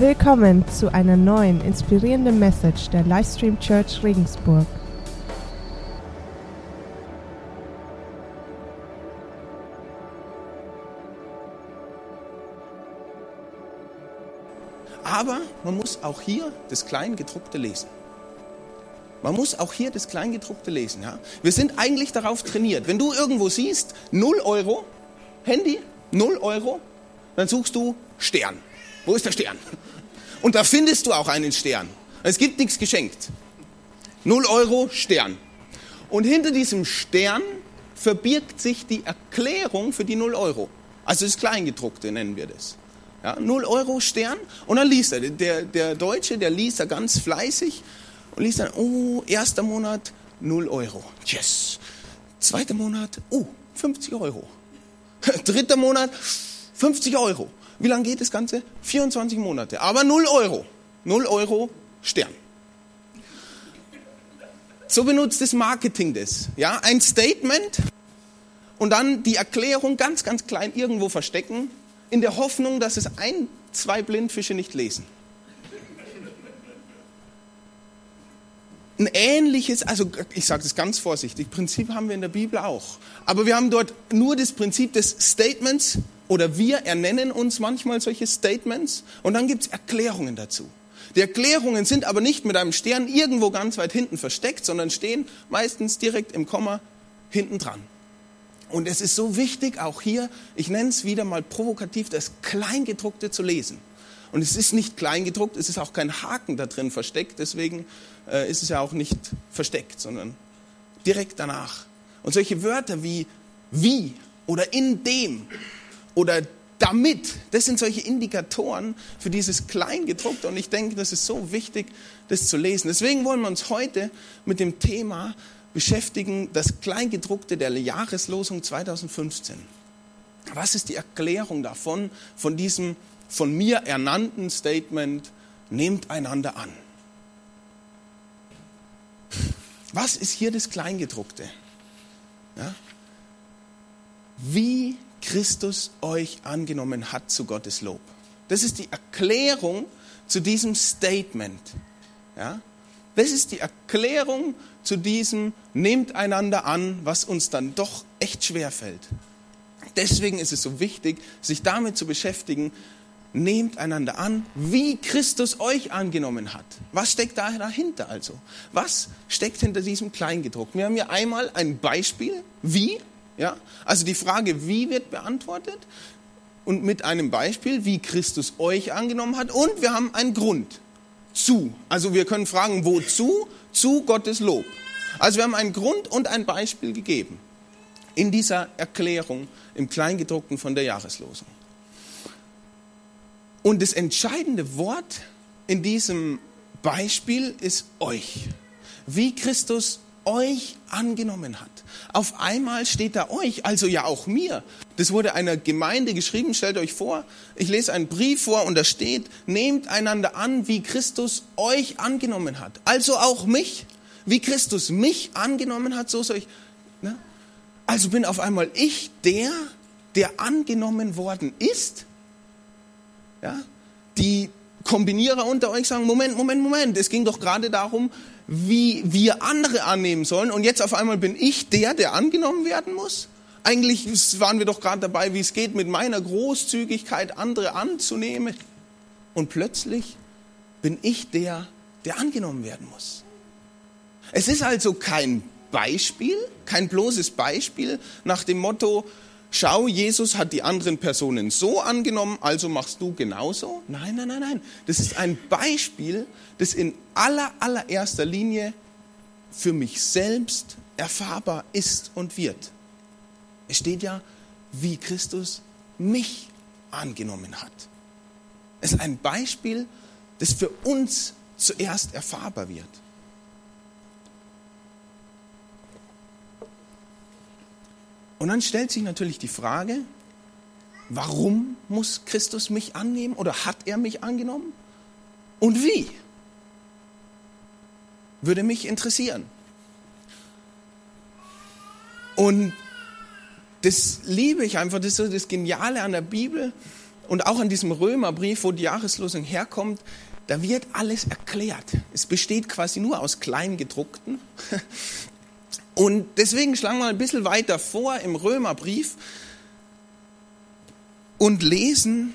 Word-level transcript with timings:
Willkommen 0.00 0.64
zu 0.68 0.94
einer 0.94 1.16
neuen 1.16 1.60
inspirierenden 1.60 2.38
Message 2.38 2.88
der 2.90 3.02
Livestream 3.02 3.58
Church 3.58 4.00
Regensburg. 4.04 4.64
Aber 15.02 15.40
man 15.64 15.76
muss 15.76 15.98
auch 16.04 16.20
hier 16.20 16.52
das 16.68 16.86
Kleingedruckte 16.86 17.58
lesen. 17.58 17.88
Man 19.24 19.34
muss 19.34 19.58
auch 19.58 19.72
hier 19.72 19.90
das 19.90 20.06
Kleingedruckte 20.06 20.70
lesen. 20.70 21.02
Ja? 21.02 21.18
Wir 21.42 21.50
sind 21.50 21.72
eigentlich 21.76 22.12
darauf 22.12 22.44
trainiert. 22.44 22.86
Wenn 22.86 23.00
du 23.00 23.12
irgendwo 23.12 23.48
siehst, 23.48 23.96
0 24.12 24.42
Euro, 24.44 24.84
Handy, 25.42 25.80
0 26.12 26.36
Euro, 26.36 26.78
dann 27.34 27.48
suchst 27.48 27.74
du 27.74 27.96
Stern. 28.16 28.58
Wo 29.08 29.16
ist 29.16 29.24
der 29.24 29.32
Stern? 29.32 29.56
Und 30.42 30.54
da 30.54 30.64
findest 30.64 31.06
du 31.06 31.14
auch 31.14 31.28
einen 31.28 31.50
Stern. 31.50 31.88
Es 32.22 32.36
gibt 32.36 32.58
nichts 32.58 32.78
geschenkt. 32.78 33.30
0 34.24 34.44
Euro, 34.44 34.90
Stern. 34.92 35.38
Und 36.10 36.24
hinter 36.24 36.50
diesem 36.50 36.84
Stern 36.84 37.40
verbirgt 37.94 38.60
sich 38.60 38.84
die 38.84 39.02
Erklärung 39.06 39.94
für 39.94 40.04
die 40.04 40.14
0 40.14 40.34
Euro. 40.34 40.68
Also 41.06 41.24
das 41.24 41.38
Kleingedruckte 41.38 42.12
nennen 42.12 42.36
wir 42.36 42.48
das. 42.48 42.76
Ja, 43.24 43.40
0 43.40 43.64
Euro 43.64 43.98
Stern. 43.98 44.36
Und 44.66 44.76
dann 44.76 44.88
liest 44.88 45.14
er. 45.14 45.20
Der, 45.20 45.62
der 45.62 45.94
Deutsche, 45.94 46.36
der 46.36 46.50
liest 46.50 46.78
da 46.80 46.84
ganz 46.84 47.18
fleißig 47.18 47.82
und 48.36 48.42
liest 48.42 48.58
dann, 48.58 48.72
oh, 48.76 49.22
erster 49.26 49.62
Monat 49.62 50.12
0 50.40 50.68
Euro. 50.68 51.02
Yes. 51.24 51.78
Zweiter 52.40 52.74
Monat, 52.74 53.22
oh, 53.30 53.46
50 53.74 54.12
Euro. 54.12 54.46
Dritter 55.44 55.76
Monat, 55.78 56.10
50 56.74 57.16
Euro. 57.16 57.48
Wie 57.78 57.88
lange 57.88 58.02
geht 58.04 58.20
das 58.20 58.30
Ganze? 58.30 58.62
24 58.82 59.38
Monate. 59.38 59.80
Aber 59.80 60.04
0 60.04 60.26
Euro. 60.26 60.64
0 61.04 61.26
Euro 61.26 61.70
Stern. 62.02 62.32
So 64.86 65.04
benutzt 65.04 65.40
das 65.40 65.52
Marketing 65.52 66.14
das. 66.14 66.48
Ja, 66.56 66.80
ein 66.82 67.00
Statement 67.00 67.78
und 68.78 68.90
dann 68.90 69.22
die 69.22 69.36
Erklärung 69.36 69.96
ganz, 69.96 70.24
ganz 70.24 70.46
klein 70.46 70.72
irgendwo 70.74 71.08
verstecken, 71.08 71.70
in 72.10 72.20
der 72.22 72.36
Hoffnung, 72.36 72.80
dass 72.80 72.96
es 72.96 73.18
ein, 73.18 73.48
zwei 73.72 74.02
Blindfische 74.02 74.54
nicht 74.54 74.72
lesen. 74.74 75.04
Ein 78.98 79.10
ähnliches, 79.12 79.84
also 79.84 80.10
ich 80.34 80.44
sage 80.46 80.62
das 80.62 80.74
ganz 80.74 80.98
vorsichtig, 80.98 81.50
Prinzip 81.50 81.90
haben 81.90 82.08
wir 82.08 82.14
in 82.14 82.20
der 82.20 82.28
Bibel 82.28 82.58
auch. 82.58 82.98
Aber 83.26 83.46
wir 83.46 83.54
haben 83.54 83.70
dort 83.70 83.92
nur 84.12 84.34
das 84.34 84.52
Prinzip 84.52 84.94
des 84.94 85.14
Statements 85.20 85.98
oder 86.28 86.56
wir 86.56 86.78
ernennen 86.78 87.32
uns 87.32 87.58
manchmal 87.58 88.00
solche 88.00 88.26
Statements 88.26 89.04
und 89.22 89.34
dann 89.34 89.48
gibt 89.48 89.62
es 89.62 89.68
Erklärungen 89.68 90.36
dazu. 90.36 90.68
Die 91.16 91.20
Erklärungen 91.20 91.84
sind 91.84 92.04
aber 92.04 92.20
nicht 92.20 92.44
mit 92.44 92.56
einem 92.56 92.72
Stern 92.72 93.08
irgendwo 93.08 93.50
ganz 93.50 93.78
weit 93.78 93.92
hinten 93.92 94.18
versteckt, 94.18 94.64
sondern 94.64 94.90
stehen 94.90 95.26
meistens 95.48 95.98
direkt 95.98 96.32
im 96.32 96.46
Komma 96.46 96.80
hinten 97.30 97.58
dran. 97.58 97.82
Und 98.68 98.86
es 98.86 99.00
ist 99.00 99.14
so 99.16 99.36
wichtig, 99.36 99.80
auch 99.80 100.02
hier, 100.02 100.28
ich 100.54 100.68
nenne 100.68 100.90
es 100.90 101.04
wieder 101.04 101.24
mal 101.24 101.42
provokativ, 101.42 102.10
das 102.10 102.32
Kleingedruckte 102.42 103.30
zu 103.30 103.42
lesen. 103.42 103.78
Und 104.30 104.42
es 104.42 104.56
ist 104.56 104.74
nicht 104.74 104.98
kleingedruckt, 104.98 105.56
es 105.56 105.70
ist 105.70 105.78
auch 105.78 105.94
kein 105.94 106.22
Haken 106.22 106.58
da 106.58 106.66
drin 106.66 106.90
versteckt, 106.90 107.38
deswegen 107.38 107.86
äh, 108.30 108.50
ist 108.50 108.62
es 108.62 108.68
ja 108.68 108.80
auch 108.80 108.92
nicht 108.92 109.18
versteckt, 109.50 109.98
sondern 109.98 110.34
direkt 111.06 111.40
danach. 111.40 111.86
Und 112.22 112.34
solche 112.34 112.62
Wörter 112.62 113.02
wie 113.02 113.26
wie 113.70 114.14
oder 114.46 114.72
in 114.72 115.02
dem 115.04 115.46
oder 116.18 116.42
damit, 116.80 117.36
das 117.52 117.64
sind 117.64 117.78
solche 117.78 118.00
Indikatoren 118.00 118.96
für 119.20 119.30
dieses 119.30 119.68
Kleingedruckte. 119.68 120.48
Und 120.48 120.56
ich 120.56 120.68
denke, 120.68 120.96
das 120.96 121.12
ist 121.12 121.24
so 121.24 121.52
wichtig, 121.52 121.86
das 122.26 122.48
zu 122.48 122.56
lesen. 122.56 122.88
Deswegen 122.88 123.24
wollen 123.24 123.40
wir 123.40 123.46
uns 123.46 123.70
heute 123.70 124.10
mit 124.44 124.58
dem 124.58 124.80
Thema 124.80 125.36
beschäftigen, 125.74 126.50
das 126.52 126.80
Kleingedruckte 126.80 127.56
der 127.56 127.70
Jahreslosung 127.70 128.64
2015. 128.64 129.54
Was 130.54 130.74
ist 130.74 130.88
die 130.88 130.96
Erklärung 130.96 131.62
davon, 131.62 132.10
von 132.34 132.56
diesem 132.56 132.96
von 133.28 133.56
mir 133.56 133.76
ernannten 133.76 134.50
Statement, 134.50 135.30
nehmt 135.70 136.10
einander 136.10 136.56
an? 136.56 136.72
Was 139.92 140.16
ist 140.16 140.32
hier 140.32 140.50
das 140.50 140.68
Kleingedruckte? 140.68 141.48
Ja? 142.56 142.74
Wie 144.38 144.96
Christus 145.22 145.90
euch 146.00 146.38
angenommen 146.44 147.12
hat 147.12 147.30
zu 147.30 147.44
Gottes 147.44 147.80
Lob. 147.80 148.00
Das 148.48 148.62
ist 148.62 148.78
die 148.78 148.88
Erklärung 148.90 149.86
zu 150.26 150.40
diesem 150.40 150.74
Statement. 150.74 151.60
Ja? 152.36 152.60
Das 153.14 153.30
ist 153.30 153.52
die 153.52 153.60
Erklärung 153.60 154.54
zu 154.82 154.96
diesem 154.96 155.52
Nehmt 155.74 156.14
einander 156.14 156.64
an, 156.64 157.00
was 157.04 157.24
uns 157.24 157.50
dann 157.50 157.74
doch 157.74 158.04
echt 158.20 158.44
schwer 158.44 158.70
fällt. 158.70 159.08
Deswegen 159.96 160.38
ist 160.38 160.52
es 160.52 160.62
so 160.62 160.80
wichtig, 160.80 161.18
sich 161.40 161.62
damit 161.62 161.96
zu 161.96 162.06
beschäftigen, 162.06 162.72
nehmt 163.32 163.78
einander 163.78 164.18
an, 164.18 164.46
wie 164.54 164.96
Christus 164.96 165.60
euch 165.60 165.92
angenommen 165.92 166.54
hat. 166.54 166.64
Was 166.92 167.12
steckt 167.12 167.38
da 167.38 167.50
dahinter 167.50 168.08
also? 168.08 168.34
Was 168.72 169.08
steckt 169.28 169.60
hinter 169.60 169.82
diesem 169.82 170.12
Kleingedruckten? 170.12 170.78
Wir 170.78 170.86
haben 170.86 170.94
hier 170.94 171.10
einmal 171.10 171.50
ein 171.54 171.78
Beispiel, 171.78 172.32
wie 172.62 172.98
ja? 173.38 173.56
Also 173.84 174.04
die 174.04 174.14
Frage, 174.14 174.66
wie 174.66 174.90
wird 174.90 175.10
beantwortet 175.10 175.78
und 176.64 176.84
mit 176.84 177.04
einem 177.04 177.30
Beispiel, 177.30 177.84
wie 177.84 177.98
Christus 177.98 178.54
euch 178.58 178.92
angenommen 178.92 179.36
hat 179.36 179.50
und 179.50 179.80
wir 179.80 179.94
haben 179.94 180.14
einen 180.14 180.34
Grund 180.34 180.80
zu. 181.32 181.72
Also 181.88 182.12
wir 182.12 182.24
können 182.24 182.46
fragen, 182.46 182.84
wozu? 182.84 183.48
Zu 183.72 184.02
Gottes 184.02 184.40
Lob. 184.40 184.64
Also 185.18 185.36
wir 185.36 185.44
haben 185.44 185.54
einen 185.54 185.72
Grund 185.72 186.08
und 186.08 186.26
ein 186.26 186.44
Beispiel 186.44 186.92
gegeben 186.92 187.38
in 188.14 188.32
dieser 188.32 188.68
Erklärung 188.76 189.46
im 189.76 189.88
Kleingedruckten 189.88 190.58
von 190.58 190.74
der 190.74 190.82
Jahreslosung. 190.84 191.46
Und 193.62 193.80
das 193.80 193.92
entscheidende 193.92 194.76
Wort 194.76 195.20
in 195.68 195.82
diesem 195.82 196.40
Beispiel 196.82 197.54
ist 197.60 197.86
euch. 198.00 198.48
Wie 199.06 199.34
Christus 199.34 200.00
euch 200.28 200.76
angenommen 200.90 201.60
hat. 201.60 201.70
Auf 202.12 202.38
einmal 202.38 202.86
steht 202.86 203.16
da 203.16 203.30
euch, 203.30 203.64
also 203.64 203.86
ja 203.86 204.04
auch 204.04 204.26
mir. 204.26 204.62
Das 204.96 205.10
wurde 205.10 205.34
einer 205.34 205.56
Gemeinde 205.56 206.14
geschrieben, 206.14 206.54
stellt 206.54 206.76
euch 206.76 206.92
vor, 206.92 207.24
ich 207.56 207.68
lese 207.68 207.92
einen 207.92 208.06
Brief 208.06 208.42
vor 208.42 208.64
und 208.66 208.76
da 208.76 208.84
steht, 208.84 209.26
nehmt 209.46 209.88
einander 209.88 210.36
an, 210.36 210.68
wie 210.68 210.82
Christus 210.82 211.44
euch 211.56 211.98
angenommen 211.98 212.60
hat. 212.60 212.80
Also 212.84 213.16
auch 213.16 213.46
mich. 213.46 213.86
Wie 214.26 214.40
Christus 214.40 214.90
mich 214.90 215.30
angenommen 215.32 215.96
hat, 215.96 216.10
so 216.10 216.22
soll 216.22 216.36
ich. 216.36 216.46
Ne? 217.00 217.16
Also 217.86 218.10
bin 218.10 218.26
auf 218.26 218.40
einmal 218.40 218.70
ich 218.74 219.10
der, 219.24 219.50
der 220.14 220.38
angenommen 220.38 221.16
worden 221.16 221.54
ist. 221.58 222.04
Ja? 223.40 223.58
Die 224.18 224.50
Kombinierer 224.88 225.44
unter 225.44 225.70
euch 225.70 225.86
sagen, 225.86 226.04
Moment, 226.06 226.34
Moment, 226.34 226.62
Moment, 226.62 226.96
es 226.96 227.10
ging 227.10 227.26
doch 227.26 227.40
gerade 227.40 227.68
darum, 227.68 228.10
wie 228.46 229.02
wir 229.04 229.42
andere 229.42 229.84
annehmen 229.84 230.24
sollen. 230.24 230.50
Und 230.50 230.64
jetzt 230.64 230.80
auf 230.80 230.94
einmal 230.94 231.18
bin 231.18 231.36
ich 231.38 231.68
der, 231.68 231.92
der 231.92 232.14
angenommen 232.14 232.64
werden 232.64 232.94
muss? 232.94 233.28
Eigentlich 233.64 234.08
waren 234.40 234.58
wir 234.58 234.64
doch 234.64 234.80
gerade 234.80 235.00
dabei, 235.00 235.34
wie 235.34 235.40
es 235.40 235.52
geht, 235.52 235.74
mit 235.74 235.88
meiner 235.88 236.18
Großzügigkeit 236.22 237.36
andere 237.36 237.74
anzunehmen. 237.74 238.54
Und 239.34 239.50
plötzlich 239.50 240.16
bin 240.80 240.96
ich 241.02 241.28
der, 241.28 241.68
der 242.06 242.18
angenommen 242.18 242.64
werden 242.64 242.88
muss. 242.90 243.24
Es 244.32 244.48
ist 244.48 244.62
also 244.62 244.94
kein 244.94 245.42
Beispiel, 245.70 246.36
kein 246.64 246.88
bloßes 246.88 247.32
Beispiel 247.32 247.98
nach 248.24 248.42
dem 248.42 248.58
Motto, 248.58 249.04
schau, 249.50 249.88
Jesus 249.88 250.36
hat 250.36 250.52
die 250.52 250.62
anderen 250.62 250.98
Personen 250.98 251.50
so 251.50 251.80
angenommen, 251.80 252.38
also 252.40 252.68
machst 252.68 253.00
du 253.00 253.14
genauso. 253.14 253.82
Nein, 253.88 254.16
nein, 254.16 254.28
nein, 254.28 254.40
nein. 254.40 254.62
Das 254.86 255.00
ist 255.00 255.16
ein 255.16 255.38
Beispiel, 255.48 256.26
das 256.58 256.74
in 256.74 256.94
aller, 257.14 257.52
allererster 257.60 258.24
Linie 258.24 258.72
für 259.50 259.72
mich 259.72 260.00
selbst 260.02 260.76
erfahrbar 260.96 261.64
ist 261.72 262.10
und 262.14 262.36
wird. 262.36 262.70
Es 263.68 263.78
steht 263.78 264.02
ja, 264.02 264.20
wie 264.72 264.96
Christus 264.96 265.62
mich 265.98 266.48
angenommen 266.90 267.54
hat. 267.60 267.72
Es 268.80 268.92
ist 268.92 269.00
ein 269.00 269.18
Beispiel, 269.18 269.86
das 270.38 270.52
für 270.52 270.68
uns 270.84 271.34
zuerst 271.56 272.14
erfahrbar 272.14 272.68
wird. 272.68 272.88
Und 278.38 278.48
dann 278.48 278.62
stellt 278.62 278.90
sich 278.90 279.02
natürlich 279.02 279.38
die 279.38 279.48
Frage, 279.48 279.98
warum 281.08 281.76
muss 281.88 282.22
Christus 282.24 282.70
mich 282.70 282.94
annehmen 282.94 283.34
oder 283.34 283.64
hat 283.64 283.76
er 283.86 283.96
mich 283.96 284.22
angenommen? 284.22 284.72
Und 285.58 285.82
wie? 285.82 286.10
Würde 288.42 288.62
mich 288.62 288.86
interessieren. 288.86 289.44
Und 292.36 292.72
das 293.82 294.20
liebe 294.24 294.64
ich 294.64 294.78
einfach, 294.78 294.98
das 294.98 295.06
ist 295.08 295.16
so 295.16 295.28
das 295.28 295.48
Geniale 295.48 296.02
an 296.02 296.12
der 296.12 296.20
Bibel. 296.20 296.72
und 297.28 297.46
auch 297.46 297.60
an 297.60 297.68
diesem 297.68 297.92
Römerbrief, 297.92 298.64
wo 298.64 298.72
die 298.72 298.84
Jahreslosung 298.84 299.44
herkommt, 299.44 300.00
da 300.46 300.62
wird 300.62 300.86
alles 300.94 301.24
erklärt. 301.24 301.84
Es 302.14 302.24
besteht 302.24 302.68
quasi 302.68 303.00
nur 303.00 303.20
aus 303.20 303.38
Kleingedruckten. 303.38 304.40
Und 305.98 306.28
deswegen 306.36 306.76
schlagen 306.76 307.00
wir 307.00 307.06
ein 307.06 307.18
bisschen 307.18 307.44
weiter 307.44 307.76
vor 307.80 308.20
im 308.20 308.36
Römerbrief 308.36 309.16
und 311.38 311.60
lesen 311.60 312.34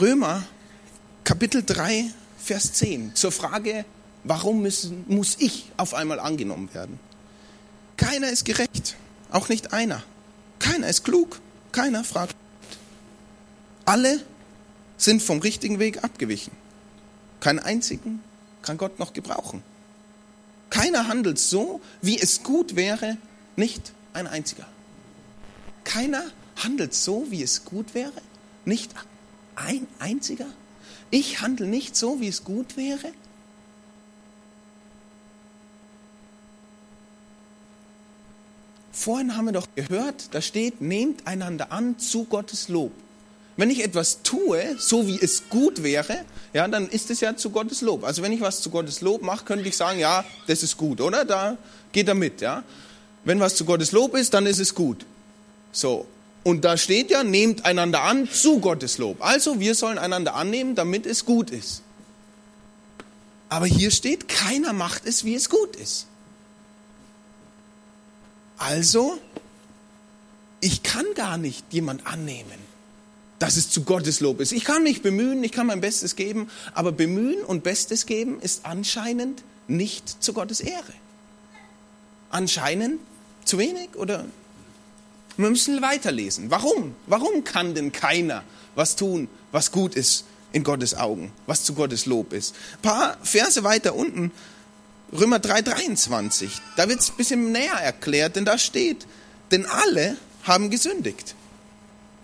Römer 0.00 0.42
Kapitel 1.22 1.62
3, 1.64 2.10
Vers 2.38 2.72
10 2.72 3.14
zur 3.14 3.30
Frage, 3.30 3.84
warum 4.24 4.62
müssen, 4.62 5.04
muss 5.06 5.36
ich 5.38 5.70
auf 5.76 5.94
einmal 5.94 6.18
angenommen 6.18 6.74
werden? 6.74 6.98
Keiner 7.96 8.30
ist 8.30 8.44
gerecht, 8.44 8.96
auch 9.30 9.48
nicht 9.48 9.72
einer. 9.72 10.02
Keiner 10.58 10.88
ist 10.88 11.04
klug, 11.04 11.38
keiner 11.70 12.02
fragt. 12.02 12.34
Alle 13.84 14.20
sind 14.96 15.22
vom 15.22 15.38
richtigen 15.38 15.78
Weg 15.78 16.02
abgewichen. 16.02 16.50
Keinen 17.38 17.60
einzigen 17.60 18.24
kann 18.60 18.76
Gott 18.76 18.98
noch 18.98 19.12
gebrauchen. 19.12 19.62
Keiner 20.70 21.08
handelt 21.08 21.38
so, 21.38 21.80
wie 22.00 22.18
es 22.18 22.42
gut 22.42 22.76
wäre, 22.76 23.16
nicht 23.56 23.92
ein 24.12 24.26
einziger. 24.26 24.66
Keiner 25.84 26.22
handelt 26.56 26.94
so, 26.94 27.26
wie 27.30 27.42
es 27.42 27.64
gut 27.64 27.94
wäre, 27.94 28.12
nicht 28.64 28.94
ein 29.56 29.86
einziger. 29.98 30.46
Ich 31.10 31.40
handle 31.40 31.66
nicht 31.66 31.96
so, 31.96 32.20
wie 32.20 32.28
es 32.28 32.44
gut 32.44 32.76
wäre. 32.76 33.12
Vorhin 38.92 39.36
haben 39.36 39.46
wir 39.46 39.52
doch 39.52 39.68
gehört, 39.74 40.34
da 40.34 40.42
steht, 40.42 40.80
nehmt 40.80 41.26
einander 41.26 41.72
an 41.72 41.98
zu 41.98 42.24
Gottes 42.24 42.68
Lob. 42.68 42.92
Wenn 43.60 43.68
ich 43.68 43.84
etwas 43.84 44.22
tue, 44.22 44.74
so 44.78 45.06
wie 45.06 45.20
es 45.20 45.50
gut 45.50 45.82
wäre, 45.82 46.24
ja, 46.54 46.66
dann 46.66 46.88
ist 46.88 47.10
es 47.10 47.20
ja 47.20 47.36
zu 47.36 47.50
Gottes 47.50 47.82
Lob. 47.82 48.04
Also 48.04 48.22
wenn 48.22 48.32
ich 48.32 48.40
was 48.40 48.62
zu 48.62 48.70
Gottes 48.70 49.02
Lob 49.02 49.20
mache, 49.20 49.44
könnte 49.44 49.68
ich 49.68 49.76
sagen, 49.76 49.98
ja, 49.98 50.24
das 50.46 50.62
ist 50.62 50.78
gut, 50.78 50.98
oder? 50.98 51.26
Da 51.26 51.58
geht 51.92 52.08
er 52.08 52.14
mit, 52.14 52.40
ja. 52.40 52.64
Wenn 53.22 53.38
was 53.38 53.56
zu 53.56 53.66
Gottes 53.66 53.92
Lob 53.92 54.16
ist, 54.16 54.32
dann 54.32 54.46
ist 54.46 54.60
es 54.60 54.74
gut. 54.74 55.04
So. 55.72 56.06
Und 56.42 56.64
da 56.64 56.78
steht 56.78 57.10
ja, 57.10 57.22
nehmt 57.22 57.66
einander 57.66 58.00
an 58.00 58.30
zu 58.30 58.60
Gottes 58.60 58.96
Lob. 58.96 59.18
Also 59.20 59.60
wir 59.60 59.74
sollen 59.74 59.98
einander 59.98 60.36
annehmen, 60.36 60.74
damit 60.74 61.04
es 61.04 61.26
gut 61.26 61.50
ist. 61.50 61.82
Aber 63.50 63.66
hier 63.66 63.90
steht, 63.90 64.26
keiner 64.26 64.72
macht 64.72 65.04
es, 65.04 65.22
wie 65.26 65.34
es 65.34 65.50
gut 65.50 65.76
ist. 65.76 66.06
Also, 68.56 69.18
ich 70.62 70.82
kann 70.82 71.04
gar 71.14 71.36
nicht 71.36 71.74
jemand 71.74 72.06
annehmen 72.06 72.70
dass 73.40 73.56
es 73.56 73.70
zu 73.70 73.82
Gottes 73.82 74.20
Lob 74.20 74.38
ist. 74.40 74.52
Ich 74.52 74.64
kann 74.64 74.84
mich 74.84 75.02
bemühen, 75.02 75.42
ich 75.42 75.50
kann 75.50 75.66
mein 75.66 75.80
Bestes 75.80 76.14
geben, 76.14 76.48
aber 76.74 76.92
bemühen 76.92 77.42
und 77.42 77.64
Bestes 77.64 78.06
geben 78.06 78.38
ist 78.40 78.64
anscheinend 78.64 79.42
nicht 79.66 80.22
zu 80.22 80.34
Gottes 80.34 80.60
Ehre. 80.60 80.92
Anscheinend 82.28 83.00
zu 83.44 83.58
wenig 83.58 83.96
oder 83.96 84.26
wir 85.38 85.48
müssen 85.48 85.80
weiterlesen. 85.80 86.50
Warum? 86.50 86.94
Warum 87.06 87.42
kann 87.42 87.74
denn 87.74 87.92
keiner 87.92 88.44
was 88.74 88.94
tun, 88.94 89.26
was 89.52 89.72
gut 89.72 89.94
ist 89.94 90.26
in 90.52 90.62
Gottes 90.62 90.94
Augen, 90.94 91.32
was 91.46 91.64
zu 91.64 91.72
Gottes 91.72 92.04
Lob 92.04 92.34
ist? 92.34 92.54
Ein 92.74 92.82
paar 92.82 93.16
Verse 93.22 93.64
weiter 93.64 93.94
unten, 93.94 94.32
Römer 95.12 95.38
3,23, 95.38 96.50
da 96.76 96.88
wird 96.88 97.00
es 97.00 97.10
ein 97.10 97.16
bisschen 97.16 97.52
näher 97.52 97.72
erklärt, 97.72 98.36
denn 98.36 98.44
da 98.44 98.58
steht, 98.58 99.06
denn 99.50 99.66
alle 99.66 100.16
haben 100.44 100.70
gesündigt 100.70 101.34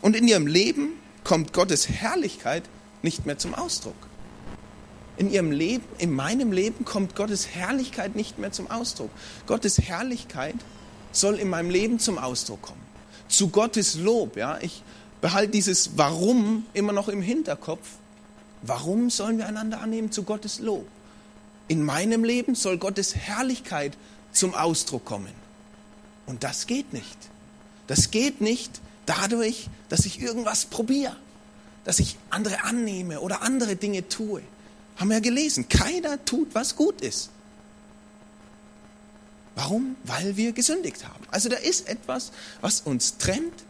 und 0.02 0.14
in 0.14 0.28
ihrem 0.28 0.46
Leben 0.46 0.92
kommt 1.26 1.52
Gottes 1.52 1.88
Herrlichkeit 1.88 2.62
nicht 3.02 3.26
mehr 3.26 3.36
zum 3.36 3.52
Ausdruck. 3.52 3.96
In 5.16 5.28
ihrem 5.28 5.50
Leben, 5.50 5.84
in 5.98 6.12
meinem 6.14 6.52
Leben 6.52 6.84
kommt 6.84 7.16
Gottes 7.16 7.48
Herrlichkeit 7.48 8.14
nicht 8.14 8.38
mehr 8.38 8.52
zum 8.52 8.70
Ausdruck. 8.70 9.10
Gottes 9.44 9.78
Herrlichkeit 9.78 10.54
soll 11.10 11.40
in 11.40 11.48
meinem 11.48 11.68
Leben 11.68 11.98
zum 11.98 12.18
Ausdruck 12.18 12.62
kommen. 12.62 12.80
Zu 13.26 13.48
Gottes 13.48 13.96
Lob, 13.96 14.36
ja. 14.36 14.58
Ich 14.60 14.84
behalte 15.20 15.50
dieses 15.50 15.98
Warum 15.98 16.64
immer 16.74 16.92
noch 16.92 17.08
im 17.08 17.22
Hinterkopf. 17.22 17.88
Warum 18.62 19.10
sollen 19.10 19.38
wir 19.38 19.48
einander 19.48 19.80
annehmen 19.80 20.12
zu 20.12 20.22
Gottes 20.22 20.60
Lob? 20.60 20.86
In 21.66 21.82
meinem 21.82 22.22
Leben 22.22 22.54
soll 22.54 22.78
Gottes 22.78 23.16
Herrlichkeit 23.16 23.96
zum 24.30 24.54
Ausdruck 24.54 25.04
kommen. 25.04 25.34
Und 26.26 26.44
das 26.44 26.68
geht 26.68 26.92
nicht. 26.92 27.18
Das 27.88 28.12
geht 28.12 28.40
nicht, 28.40 28.80
Dadurch, 29.06 29.68
dass 29.88 30.04
ich 30.04 30.20
irgendwas 30.20 30.66
probiere, 30.66 31.16
dass 31.84 32.00
ich 32.00 32.16
andere 32.30 32.64
annehme 32.64 33.20
oder 33.20 33.42
andere 33.42 33.76
Dinge 33.76 34.08
tue. 34.08 34.42
Haben 34.96 35.08
wir 35.08 35.16
ja 35.16 35.22
gelesen, 35.22 35.68
keiner 35.68 36.24
tut, 36.24 36.54
was 36.54 36.74
gut 36.74 37.00
ist. 37.00 37.30
Warum? 39.54 39.96
Weil 40.04 40.36
wir 40.36 40.52
gesündigt 40.52 41.06
haben. 41.06 41.24
Also 41.30 41.48
da 41.48 41.56
ist 41.56 41.88
etwas, 41.88 42.32
was 42.60 42.80
uns 42.80 43.16
trennt. 43.18 43.64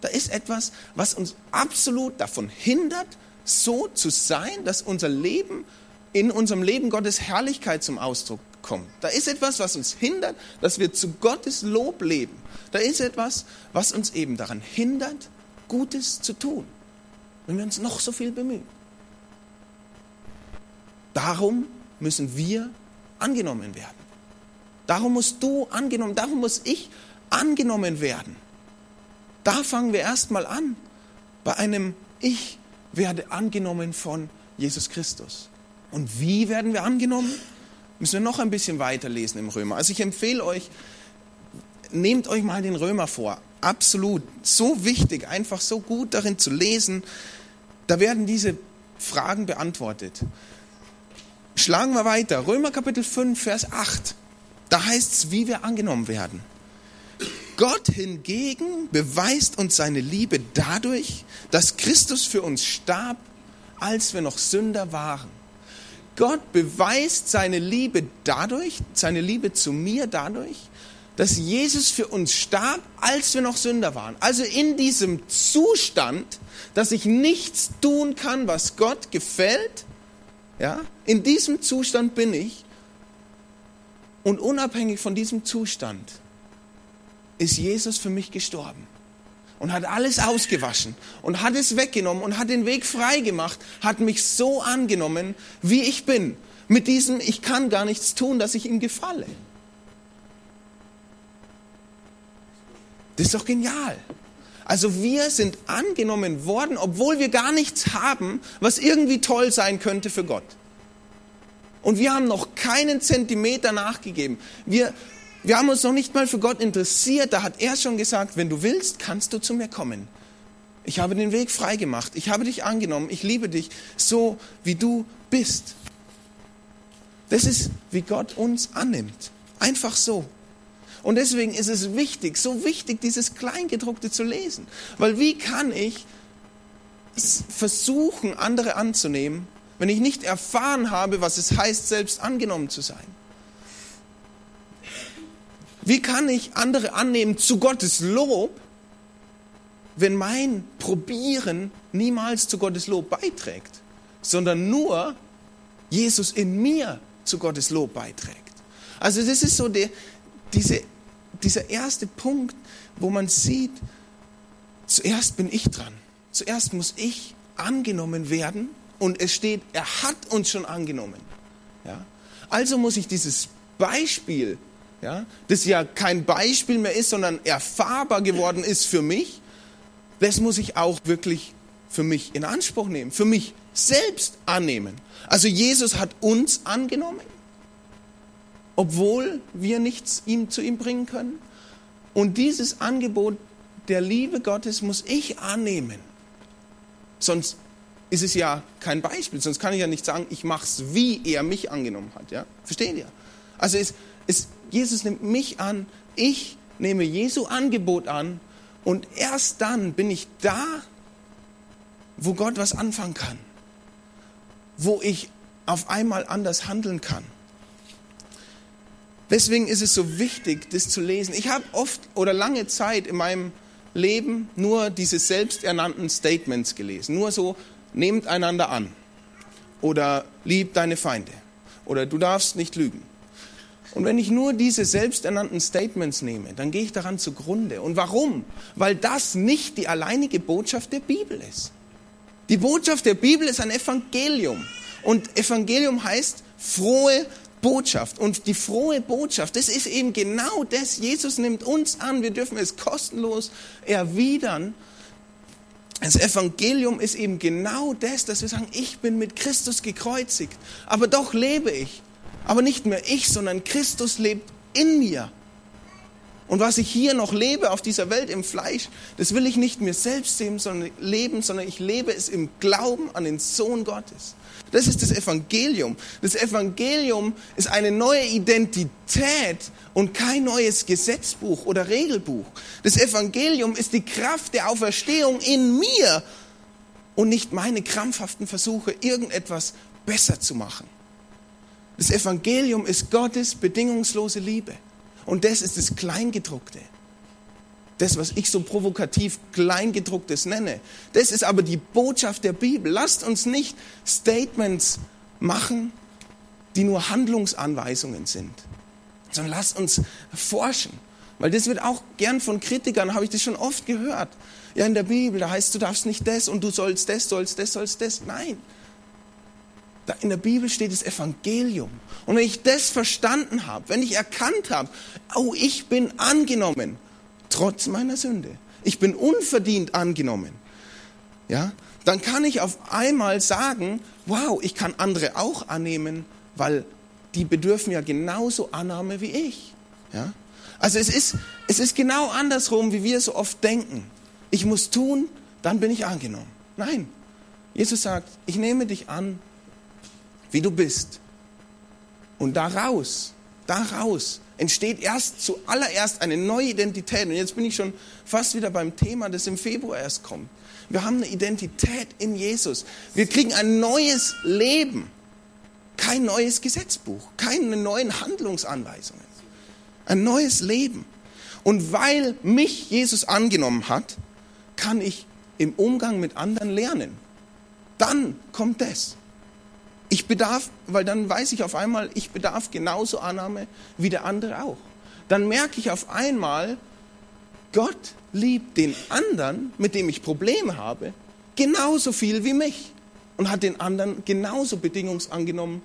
Da 0.00 0.08
ist 0.08 0.30
etwas, 0.30 0.72
was 0.94 1.14
uns 1.14 1.36
absolut 1.52 2.20
davon 2.20 2.48
hindert, 2.48 3.06
so 3.44 3.88
zu 3.88 4.10
sein, 4.10 4.64
dass 4.64 4.82
unser 4.82 5.08
Leben 5.08 5.64
in 6.12 6.30
unserem 6.30 6.62
Leben 6.62 6.90
Gottes 6.90 7.20
Herrlichkeit 7.20 7.82
zum 7.82 7.98
Ausdruck 7.98 8.40
kommt. 8.62 8.88
Da 9.00 9.08
ist 9.08 9.28
etwas, 9.28 9.58
was 9.58 9.76
uns 9.76 9.92
hindert, 9.92 10.36
dass 10.60 10.78
wir 10.78 10.92
zu 10.92 11.12
Gottes 11.14 11.62
Lob 11.62 12.02
leben. 12.02 12.36
Da 12.70 12.78
ist 12.78 13.00
etwas, 13.00 13.44
was 13.72 13.92
uns 13.92 14.10
eben 14.10 14.36
daran 14.36 14.60
hindert, 14.60 15.28
Gutes 15.68 16.20
zu 16.20 16.32
tun, 16.32 16.66
wenn 17.46 17.56
wir 17.56 17.64
uns 17.64 17.78
noch 17.78 18.00
so 18.00 18.12
viel 18.12 18.30
bemühen. 18.32 18.66
Darum 21.14 21.66
müssen 22.00 22.36
wir 22.36 22.70
angenommen 23.18 23.74
werden. 23.74 24.02
Darum 24.86 25.14
musst 25.14 25.42
du 25.42 25.66
angenommen, 25.70 26.14
darum 26.14 26.40
muss 26.40 26.62
ich 26.64 26.90
angenommen 27.30 28.00
werden. 28.00 28.36
Da 29.44 29.62
fangen 29.62 29.92
wir 29.92 30.00
erstmal 30.00 30.46
an, 30.46 30.76
bei 31.44 31.56
einem 31.56 31.94
Ich 32.20 32.58
werde 32.92 33.30
angenommen 33.30 33.92
von 33.92 34.28
Jesus 34.58 34.90
Christus. 34.90 35.48
Und 35.90 36.20
wie 36.20 36.48
werden 36.48 36.72
wir 36.72 36.84
angenommen? 36.84 37.32
Müssen 37.98 38.14
wir 38.14 38.20
noch 38.20 38.38
ein 38.38 38.50
bisschen 38.50 38.78
weiterlesen 38.78 39.38
im 39.38 39.48
Römer. 39.48 39.76
Also 39.76 39.92
ich 39.92 40.00
empfehle 40.00 40.44
euch, 40.44 40.70
nehmt 41.90 42.28
euch 42.28 42.42
mal 42.42 42.62
den 42.62 42.76
Römer 42.76 43.06
vor. 43.06 43.40
Absolut. 43.60 44.22
So 44.42 44.84
wichtig, 44.84 45.28
einfach 45.28 45.60
so 45.60 45.80
gut 45.80 46.14
darin 46.14 46.38
zu 46.38 46.50
lesen. 46.50 47.04
Da 47.86 48.00
werden 48.00 48.26
diese 48.26 48.56
Fragen 48.98 49.46
beantwortet. 49.46 50.20
Schlagen 51.54 51.94
wir 51.94 52.04
weiter. 52.04 52.46
Römer 52.46 52.70
Kapitel 52.70 53.04
5, 53.04 53.40
Vers 53.40 53.70
8. 53.72 54.14
Da 54.68 54.84
heißt 54.84 55.12
es, 55.12 55.30
wie 55.30 55.46
wir 55.46 55.64
angenommen 55.64 56.08
werden. 56.08 56.40
Gott 57.56 57.88
hingegen 57.88 58.88
beweist 58.90 59.58
uns 59.58 59.76
seine 59.76 60.00
Liebe 60.00 60.40
dadurch, 60.54 61.24
dass 61.50 61.76
Christus 61.76 62.24
für 62.24 62.42
uns 62.42 62.64
starb, 62.64 63.18
als 63.78 64.14
wir 64.14 64.22
noch 64.22 64.38
Sünder 64.38 64.92
waren. 64.92 65.28
Gott 66.16 66.52
beweist 66.52 67.30
seine 67.30 67.58
Liebe 67.58 68.04
dadurch, 68.24 68.78
seine 68.92 69.20
Liebe 69.20 69.52
zu 69.52 69.72
mir 69.72 70.06
dadurch, 70.06 70.56
dass 71.16 71.36
Jesus 71.36 71.90
für 71.90 72.06
uns 72.06 72.32
starb, 72.32 72.80
als 73.00 73.34
wir 73.34 73.42
noch 73.42 73.56
Sünder 73.56 73.94
waren. 73.94 74.16
Also 74.20 74.42
in 74.44 74.76
diesem 74.76 75.28
Zustand, 75.28 76.38
dass 76.74 76.92
ich 76.92 77.04
nichts 77.04 77.70
tun 77.80 78.14
kann, 78.14 78.46
was 78.46 78.76
Gott 78.76 79.10
gefällt, 79.10 79.84
ja, 80.58 80.80
in 81.06 81.22
diesem 81.22 81.60
Zustand 81.62 82.14
bin 82.14 82.32
ich. 82.34 82.64
Und 84.22 84.38
unabhängig 84.38 85.00
von 85.00 85.14
diesem 85.14 85.44
Zustand 85.44 86.12
ist 87.38 87.56
Jesus 87.56 87.98
für 87.98 88.10
mich 88.10 88.30
gestorben 88.30 88.86
und 89.62 89.72
hat 89.72 89.84
alles 89.84 90.18
ausgewaschen 90.18 90.96
und 91.22 91.40
hat 91.40 91.54
es 91.54 91.76
weggenommen 91.76 92.24
und 92.24 92.36
hat 92.36 92.50
den 92.50 92.66
Weg 92.66 92.84
frei 92.84 93.20
gemacht, 93.20 93.60
hat 93.80 94.00
mich 94.00 94.24
so 94.24 94.60
angenommen, 94.60 95.36
wie 95.62 95.82
ich 95.82 96.04
bin. 96.04 96.36
Mit 96.66 96.88
diesem, 96.88 97.20
ich 97.20 97.42
kann 97.42 97.70
gar 97.70 97.84
nichts 97.84 98.16
tun, 98.16 98.40
dass 98.40 98.56
ich 98.56 98.66
ihm 98.66 98.80
gefalle. 98.80 99.26
Das 103.14 103.26
ist 103.26 103.34
doch 103.36 103.44
genial. 103.44 103.96
Also 104.64 105.00
wir 105.00 105.30
sind 105.30 105.56
angenommen 105.68 106.44
worden, 106.44 106.76
obwohl 106.76 107.20
wir 107.20 107.28
gar 107.28 107.52
nichts 107.52 107.94
haben, 107.94 108.40
was 108.58 108.78
irgendwie 108.78 109.20
toll 109.20 109.52
sein 109.52 109.78
könnte 109.78 110.10
für 110.10 110.24
Gott. 110.24 110.42
Und 111.82 112.00
wir 112.00 112.12
haben 112.12 112.26
noch 112.26 112.56
keinen 112.56 113.00
Zentimeter 113.00 113.70
nachgegeben. 113.70 114.38
Wir, 114.66 114.92
wir 115.42 115.58
haben 115.58 115.68
uns 115.68 115.82
noch 115.82 115.92
nicht 115.92 116.14
mal 116.14 116.26
für 116.26 116.38
Gott 116.38 116.60
interessiert. 116.60 117.32
Da 117.32 117.42
hat 117.42 117.60
er 117.60 117.76
schon 117.76 117.96
gesagt, 117.96 118.36
wenn 118.36 118.48
du 118.48 118.62
willst, 118.62 118.98
kannst 118.98 119.32
du 119.32 119.38
zu 119.38 119.54
mir 119.54 119.68
kommen. 119.68 120.06
Ich 120.84 120.98
habe 120.98 121.14
den 121.14 121.32
Weg 121.32 121.50
freigemacht. 121.50 122.12
Ich 122.14 122.28
habe 122.28 122.44
dich 122.44 122.64
angenommen. 122.64 123.08
Ich 123.10 123.22
liebe 123.22 123.48
dich 123.48 123.70
so, 123.96 124.38
wie 124.64 124.74
du 124.74 125.04
bist. 125.30 125.74
Das 127.30 127.44
ist, 127.44 127.70
wie 127.90 128.02
Gott 128.02 128.36
uns 128.36 128.70
annimmt. 128.74 129.30
Einfach 129.58 129.96
so. 129.96 130.24
Und 131.02 131.16
deswegen 131.16 131.54
ist 131.54 131.68
es 131.68 131.94
wichtig, 131.94 132.36
so 132.36 132.64
wichtig, 132.64 133.00
dieses 133.00 133.34
Kleingedruckte 133.34 134.10
zu 134.10 134.22
lesen. 134.22 134.66
Weil 134.98 135.18
wie 135.18 135.36
kann 135.36 135.72
ich 135.72 136.04
versuchen, 137.48 138.36
andere 138.36 138.76
anzunehmen, 138.76 139.48
wenn 139.78 139.88
ich 139.88 140.00
nicht 140.00 140.22
erfahren 140.22 140.90
habe, 140.90 141.20
was 141.20 141.38
es 141.38 141.56
heißt, 141.56 141.88
selbst 141.88 142.20
angenommen 142.20 142.68
zu 142.68 142.80
sein? 142.82 143.04
Wie 145.82 146.00
kann 146.00 146.28
ich 146.28 146.54
andere 146.54 146.94
annehmen 146.94 147.38
zu 147.38 147.58
Gottes 147.58 148.00
Lob, 148.00 148.58
wenn 149.96 150.16
mein 150.16 150.64
Probieren 150.78 151.70
niemals 151.92 152.48
zu 152.48 152.58
Gottes 152.58 152.86
Lob 152.86 153.10
beiträgt, 153.10 153.80
sondern 154.22 154.70
nur 154.70 155.14
Jesus 155.90 156.30
in 156.32 156.62
mir 156.62 157.00
zu 157.24 157.38
Gottes 157.38 157.70
Lob 157.70 157.94
beiträgt? 157.94 158.38
Also 159.00 159.20
das 159.20 159.42
ist 159.42 159.56
so 159.56 159.68
der, 159.68 159.90
diese, 160.54 160.82
dieser 161.42 161.68
erste 161.68 162.06
Punkt, 162.06 162.54
wo 162.96 163.10
man 163.10 163.26
sieht, 163.26 163.72
zuerst 164.86 165.36
bin 165.36 165.52
ich 165.52 165.64
dran. 165.64 165.92
Zuerst 166.30 166.72
muss 166.72 166.94
ich 166.96 167.34
angenommen 167.56 168.30
werden 168.30 168.70
und 168.98 169.20
es 169.20 169.34
steht, 169.34 169.62
er 169.72 169.84
hat 170.02 170.16
uns 170.30 170.50
schon 170.50 170.64
angenommen. 170.64 171.20
Ja? 171.84 172.06
Also 172.48 172.78
muss 172.78 172.96
ich 172.96 173.08
dieses 173.08 173.48
Beispiel, 173.78 174.58
ja, 175.02 175.26
das 175.48 175.64
ja 175.64 175.84
kein 175.84 176.24
Beispiel 176.24 176.78
mehr 176.78 176.94
ist, 176.94 177.10
sondern 177.10 177.40
erfahrbar 177.44 178.22
geworden 178.22 178.64
ist 178.64 178.86
für 178.86 179.02
mich, 179.02 179.40
das 180.20 180.40
muss 180.40 180.58
ich 180.58 180.76
auch 180.76 181.00
wirklich 181.04 181.52
für 181.90 182.04
mich 182.04 182.34
in 182.34 182.44
Anspruch 182.44 182.88
nehmen, 182.88 183.10
für 183.10 183.24
mich 183.24 183.52
selbst 183.74 184.38
annehmen. 184.46 184.94
Also 185.26 185.48
Jesus 185.48 185.96
hat 185.96 186.10
uns 186.20 186.62
angenommen, 186.64 187.20
obwohl 188.76 189.40
wir 189.52 189.80
nichts 189.80 190.22
ihm, 190.26 190.48
zu 190.48 190.62
ihm 190.62 190.78
bringen 190.78 191.06
können. 191.06 191.38
Und 192.14 192.38
dieses 192.38 192.80
Angebot 192.80 193.36
der 193.88 194.00
Liebe 194.00 194.40
Gottes 194.40 194.82
muss 194.82 195.02
ich 195.06 195.40
annehmen. 195.40 195.98
Sonst 197.18 197.56
ist 198.10 198.22
es 198.22 198.34
ja 198.34 198.62
kein 198.78 199.00
Beispiel, 199.00 199.40
sonst 199.40 199.58
kann 199.58 199.72
ich 199.72 199.80
ja 199.80 199.86
nicht 199.86 200.04
sagen, 200.04 200.26
ich 200.30 200.44
mache 200.44 200.64
es, 200.64 200.94
wie 200.94 201.22
er 201.24 201.42
mich 201.42 201.70
angenommen 201.72 202.12
hat. 202.14 202.30
Ja? 202.30 202.46
Verstehen 202.64 202.96
ihr? 202.96 203.06
Also 203.58 203.78
es, 203.78 203.94
es, 204.26 204.48
Jesus 204.70 205.04
nimmt 205.04 205.22
mich 205.22 205.60
an, 205.60 205.86
ich 206.16 206.56
nehme 206.78 207.04
Jesu 207.04 207.46
Angebot 207.46 208.08
an 208.08 208.40
und 208.84 209.06
erst 209.16 209.60
dann 209.60 209.92
bin 209.92 210.10
ich 210.10 210.26
da, 210.40 210.64
wo 212.16 212.34
Gott 212.34 212.56
was 212.56 212.76
anfangen 212.76 213.14
kann, 213.14 213.38
wo 214.76 215.00
ich 215.02 215.30
auf 215.66 215.88
einmal 215.90 216.26
anders 216.26 216.66
handeln 216.68 217.00
kann. 217.00 217.24
Deswegen 219.30 219.66
ist 219.66 219.80
es 219.80 219.94
so 219.94 220.18
wichtig, 220.18 220.68
das 220.70 220.90
zu 220.90 221.00
lesen. 221.00 221.34
Ich 221.34 221.48
habe 221.48 221.64
oft 221.72 222.00
oder 222.14 222.34
lange 222.34 222.66
Zeit 222.66 223.06
in 223.06 223.16
meinem 223.16 223.52
Leben 223.94 224.50
nur 224.56 224.90
diese 224.90 225.18
selbsternannten 225.18 226.10
Statements 226.10 226.74
gelesen. 226.74 227.14
Nur 227.14 227.32
so, 227.32 227.56
nehmt 227.94 228.26
einander 228.26 228.68
an. 228.68 228.92
Oder 229.80 230.26
liebt 230.44 230.76
deine 230.76 230.96
Feinde. 230.96 231.32
Oder 231.86 232.04
du 232.04 232.18
darfst 232.18 232.56
nicht 232.56 232.76
lügen. 232.76 233.02
Und 233.94 234.04
wenn 234.04 234.18
ich 234.18 234.30
nur 234.30 234.54
diese 234.54 234.84
selbsternannten 234.84 235.60
Statements 235.60 236.22
nehme, 236.22 236.54
dann 236.54 236.70
gehe 236.70 236.82
ich 236.82 236.92
daran 236.92 237.18
zugrunde. 237.18 237.82
Und 237.82 237.96
warum? 237.96 238.44
Weil 238.74 238.96
das 238.96 239.34
nicht 239.34 239.76
die 239.76 239.86
alleinige 239.88 240.40
Botschaft 240.40 240.92
der 240.92 241.00
Bibel 241.00 241.40
ist. 241.50 241.72
Die 242.48 242.56
Botschaft 242.56 243.04
der 243.04 243.14
Bibel 243.14 243.46
ist 243.46 243.60
ein 243.60 243.70
Evangelium. 243.70 244.64
Und 245.02 245.38
Evangelium 245.38 246.02
heißt 246.02 246.42
frohe 246.56 247.26
Botschaft. 247.60 248.18
Und 248.18 248.46
die 248.46 248.54
frohe 248.54 249.00
Botschaft, 249.00 249.56
das 249.56 249.68
ist 249.68 249.86
eben 249.86 250.12
genau 250.12 250.64
das. 250.64 250.98
Jesus 250.98 251.38
nimmt 251.38 251.62
uns 251.62 252.00
an, 252.00 252.22
wir 252.22 252.30
dürfen 252.30 252.56
es 252.56 252.76
kostenlos 252.76 253.50
erwidern. 253.84 254.74
Das 256.00 256.16
Evangelium 256.16 256.98
ist 256.98 257.14
eben 257.14 257.38
genau 257.38 257.94
das, 257.94 258.24
dass 258.24 258.42
wir 258.42 258.48
sagen, 258.48 258.66
ich 258.72 258.98
bin 258.98 259.18
mit 259.18 259.36
Christus 259.36 259.82
gekreuzigt, 259.82 260.58
aber 260.86 261.06
doch 261.06 261.32
lebe 261.32 261.70
ich. 261.70 262.02
Aber 262.44 262.62
nicht 262.62 262.86
mehr 262.86 263.02
ich, 263.08 263.28
sondern 263.28 263.64
Christus 263.64 264.18
lebt 264.18 264.52
in 264.74 264.98
mir. 264.98 265.30
Und 266.48 266.60
was 266.60 266.76
ich 266.76 266.90
hier 266.90 267.14
noch 267.14 267.32
lebe 267.32 267.70
auf 267.70 267.80
dieser 267.80 268.10
Welt 268.10 268.28
im 268.28 268.44
Fleisch, 268.44 268.88
das 269.16 269.32
will 269.32 269.46
ich 269.46 269.56
nicht 269.56 269.80
mir 269.80 269.94
selbst 269.94 270.38
leben, 270.38 270.58
sondern, 270.58 270.90
leben, 271.00 271.40
sondern 271.40 271.66
ich 271.66 271.78
lebe 271.78 272.12
es 272.14 272.28
im 272.28 272.50
Glauben 272.60 273.08
an 273.14 273.24
den 273.24 273.38
Sohn 273.38 273.84
Gottes. 273.84 274.34
Das 274.70 274.86
ist 274.86 275.02
das 275.02 275.12
Evangelium. 275.12 275.96
Das 276.20 276.34
Evangelium 276.34 277.34
ist 277.56 277.68
eine 277.68 277.90
neue 277.90 278.26
Identität 278.26 279.58
und 279.94 280.14
kein 280.14 280.44
neues 280.44 280.84
Gesetzbuch 280.84 281.64
oder 281.64 281.88
Regelbuch. 281.88 282.46
Das 282.82 282.96
Evangelium 282.96 283.74
ist 283.74 283.92
die 283.92 284.04
Kraft 284.04 284.54
der 284.54 284.68
Auferstehung 284.68 285.40
in 285.40 285.78
mir 285.78 286.22
und 287.14 287.28
nicht 287.28 287.52
meine 287.52 287.82
krampfhaften 287.82 288.46
Versuche, 288.46 288.94
irgendetwas 289.00 289.74
besser 290.04 290.40
zu 290.40 290.54
machen. 290.54 290.86
Das 291.96 292.10
Evangelium 292.10 292.86
ist 292.86 293.10
Gottes 293.10 293.54
bedingungslose 293.54 294.40
Liebe. 294.40 294.74
Und 295.26 295.44
das 295.44 295.62
ist 295.62 295.76
das 295.76 295.94
Kleingedruckte. 295.94 296.80
Das, 297.98 298.16
was 298.16 298.32
ich 298.34 298.50
so 298.50 298.60
provokativ 298.60 299.38
Kleingedrucktes 299.52 300.46
nenne. 300.46 300.80
Das 301.12 301.30
ist 301.30 301.44
aber 301.44 301.62
die 301.62 301.76
Botschaft 301.76 302.42
der 302.42 302.52
Bibel. 302.52 302.90
Lasst 302.90 303.22
uns 303.22 303.46
nicht 303.46 303.76
Statements 304.04 304.98
machen, 305.38 305.92
die 306.74 306.84
nur 306.84 307.10
Handlungsanweisungen 307.10 308.26
sind, 308.26 308.52
sondern 309.30 309.52
lasst 309.52 309.78
uns 309.78 310.00
forschen. 310.34 310.98
Weil 311.38 311.50
das 311.50 311.66
wird 311.66 311.82
auch 311.82 312.02
gern 312.16 312.40
von 312.40 312.60
Kritikern, 312.60 313.14
habe 313.14 313.24
ich 313.24 313.30
das 313.30 313.42
schon 313.42 313.56
oft 313.56 313.86
gehört. 313.86 314.28
Ja, 314.74 314.86
in 314.86 314.94
der 314.94 315.02
Bibel, 315.02 315.38
da 315.40 315.50
heißt, 315.50 315.74
du 315.74 315.78
darfst 315.78 316.06
nicht 316.06 316.26
das 316.26 316.48
und 316.48 316.64
du 316.64 316.70
sollst 316.70 317.08
das, 317.08 317.28
sollst 317.28 317.58
das, 317.58 317.72
sollst 317.74 318.00
das. 318.00 318.22
Nein, 318.26 318.56
in 320.20 320.30
der 320.30 320.36
Bibel 320.36 320.68
steht 320.68 320.92
das 320.92 321.02
Evangelium. 321.02 321.90
Und 322.26 322.36
wenn 322.36 322.44
ich 322.44 322.62
das 322.62 322.90
verstanden 322.90 323.66
habe, 323.66 323.88
wenn 323.88 324.02
ich 324.02 324.16
erkannt 324.16 324.70
habe, 324.70 324.88
oh, 325.34 325.54
ich 325.56 325.86
bin 325.86 326.18
angenommen, 326.18 326.96
trotz 327.48 327.86
meiner 327.86 328.16
Sünde. 328.16 328.56
Ich 328.84 328.98
bin 328.98 329.14
unverdient 329.14 329.94
angenommen. 329.94 330.52
Ja, 331.48 331.72
dann 332.04 332.20
kann 332.20 332.44
ich 332.44 332.60
auf 332.60 332.92
einmal 332.92 333.40
sagen, 333.40 334.00
wow, 334.26 334.58
ich 334.62 334.74
kann 334.74 334.94
andere 334.96 335.36
auch 335.36 335.68
annehmen, 335.68 336.24
weil 336.56 336.84
die 337.34 337.44
bedürfen 337.44 337.92
ja 337.92 338.00
genauso 338.00 338.70
Annahme 338.72 339.20
wie 339.20 339.30
ich. 339.30 339.72
Ja? 340.12 340.32
Also 340.78 340.98
es 340.98 341.08
ist, 341.08 341.36
es 341.68 341.78
ist 341.78 341.94
genau 341.94 342.28
andersrum, 342.30 342.92
wie 342.92 343.04
wir 343.04 343.20
so 343.20 343.34
oft 343.34 343.62
denken. 343.62 344.04
Ich 344.50 344.64
muss 344.64 344.90
tun, 344.90 345.28
dann 345.62 345.78
bin 345.78 345.90
ich 345.90 346.06
angenommen. 346.06 346.50
Nein, 346.76 347.08
Jesus 347.74 348.02
sagt, 348.02 348.28
ich 348.46 348.56
nehme 348.56 348.86
dich 348.86 349.08
an, 349.08 349.38
wie 350.52 350.60
du 350.60 350.70
bist. 350.70 351.18
Und 352.38 352.54
daraus, 352.54 353.32
daraus 353.66 354.40
entsteht 354.58 355.00
erst 355.00 355.42
zuallererst 355.42 356.22
eine 356.22 356.36
neue 356.36 356.68
Identität. 356.68 357.26
Und 357.26 357.32
jetzt 357.32 357.56
bin 357.56 357.64
ich 357.64 357.74
schon 357.74 357.92
fast 358.24 358.54
wieder 358.54 358.70
beim 358.70 358.94
Thema, 358.94 359.28
das 359.28 359.46
im 359.46 359.58
Februar 359.58 359.98
erst 359.98 360.22
kommt. 360.22 360.48
Wir 360.88 361.04
haben 361.04 361.16
eine 361.16 361.26
Identität 361.26 362.08
in 362.18 362.36
Jesus. 362.36 362.84
Wir 363.14 363.26
kriegen 363.26 363.52
ein 363.54 363.80
neues 363.80 364.34
Leben. 364.44 365.10
Kein 365.96 366.24
neues 366.24 366.60
Gesetzbuch, 366.60 367.28
keine 367.36 367.76
neuen 367.76 368.20
Handlungsanweisungen. 368.20 369.24
Ein 370.06 370.24
neues 370.24 370.60
Leben. 370.60 371.04
Und 371.64 371.92
weil 371.92 372.34
mich 372.42 372.90
Jesus 372.90 373.24
angenommen 373.24 373.88
hat, 373.88 374.16
kann 374.76 375.00
ich 375.00 375.26
im 375.58 375.74
Umgang 375.74 376.18
mit 376.18 376.36
anderen 376.36 376.70
lernen. 376.70 377.16
Dann 377.98 378.36
kommt 378.50 378.80
das. 378.80 379.16
Ich 380.12 380.26
bedarf, 380.26 380.68
weil 380.88 381.06
dann 381.06 381.26
weiß 381.26 381.52
ich 381.52 381.62
auf 381.62 381.74
einmal, 381.74 382.10
ich 382.12 382.32
bedarf 382.32 382.70
genauso 382.70 383.20
Annahme 383.20 383.66
wie 383.96 384.10
der 384.10 384.26
andere 384.26 384.62
auch. 384.62 384.76
Dann 385.28 385.48
merke 385.48 385.80
ich 385.80 385.90
auf 385.90 386.10
einmal, 386.10 386.76
Gott 387.72 388.12
liebt 388.34 388.76
den 388.76 388.94
anderen, 389.08 389.72
mit 389.78 389.94
dem 389.94 390.10
ich 390.10 390.22
Probleme 390.22 390.76
habe, 390.76 391.14
genauso 391.56 392.12
viel 392.12 392.44
wie 392.44 392.52
mich 392.52 392.92
und 393.38 393.50
hat 393.50 393.62
den 393.62 393.80
anderen 393.80 394.22
genauso 394.26 394.76
bedingungsangenommen, 394.76 395.80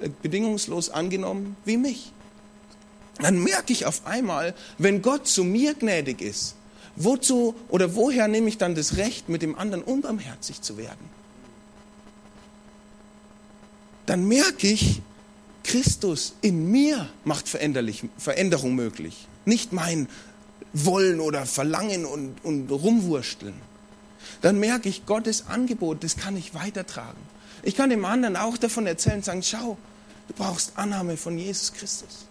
äh, 0.00 0.08
bedingungslos 0.22 0.90
angenommen 0.90 1.56
wie 1.64 1.76
mich. 1.76 2.12
Dann 3.18 3.42
merke 3.42 3.72
ich 3.72 3.86
auf 3.86 4.06
einmal, 4.06 4.54
wenn 4.78 5.02
Gott 5.02 5.26
zu 5.26 5.42
mir 5.42 5.74
gnädig 5.74 6.20
ist, 6.20 6.54
wozu 6.94 7.56
oder 7.68 7.96
woher 7.96 8.28
nehme 8.28 8.48
ich 8.48 8.56
dann 8.56 8.76
das 8.76 8.98
Recht, 8.98 9.28
mit 9.28 9.42
dem 9.42 9.58
anderen 9.58 9.82
unbarmherzig 9.82 10.62
zu 10.62 10.76
werden? 10.76 11.23
Dann 14.14 14.28
merke 14.28 14.68
ich, 14.68 15.02
Christus 15.64 16.34
in 16.40 16.70
mir 16.70 17.08
macht 17.24 17.48
Veränderung 17.48 18.76
möglich. 18.76 19.26
Nicht 19.44 19.72
mein 19.72 20.08
Wollen 20.72 21.18
oder 21.18 21.46
Verlangen 21.46 22.04
und, 22.06 22.36
und 22.44 22.70
Rumwursteln. 22.70 23.54
Dann 24.40 24.60
merke 24.60 24.88
ich, 24.88 25.04
Gottes 25.04 25.48
Angebot, 25.48 26.04
das 26.04 26.16
kann 26.16 26.36
ich 26.36 26.54
weitertragen. 26.54 27.18
Ich 27.64 27.74
kann 27.74 27.90
dem 27.90 28.04
anderen 28.04 28.36
auch 28.36 28.56
davon 28.56 28.86
erzählen 28.86 29.16
und 29.16 29.24
sagen, 29.24 29.42
schau, 29.42 29.76
du 30.28 30.34
brauchst 30.34 30.78
Annahme 30.78 31.16
von 31.16 31.36
Jesus 31.36 31.72
Christus. 31.72 32.26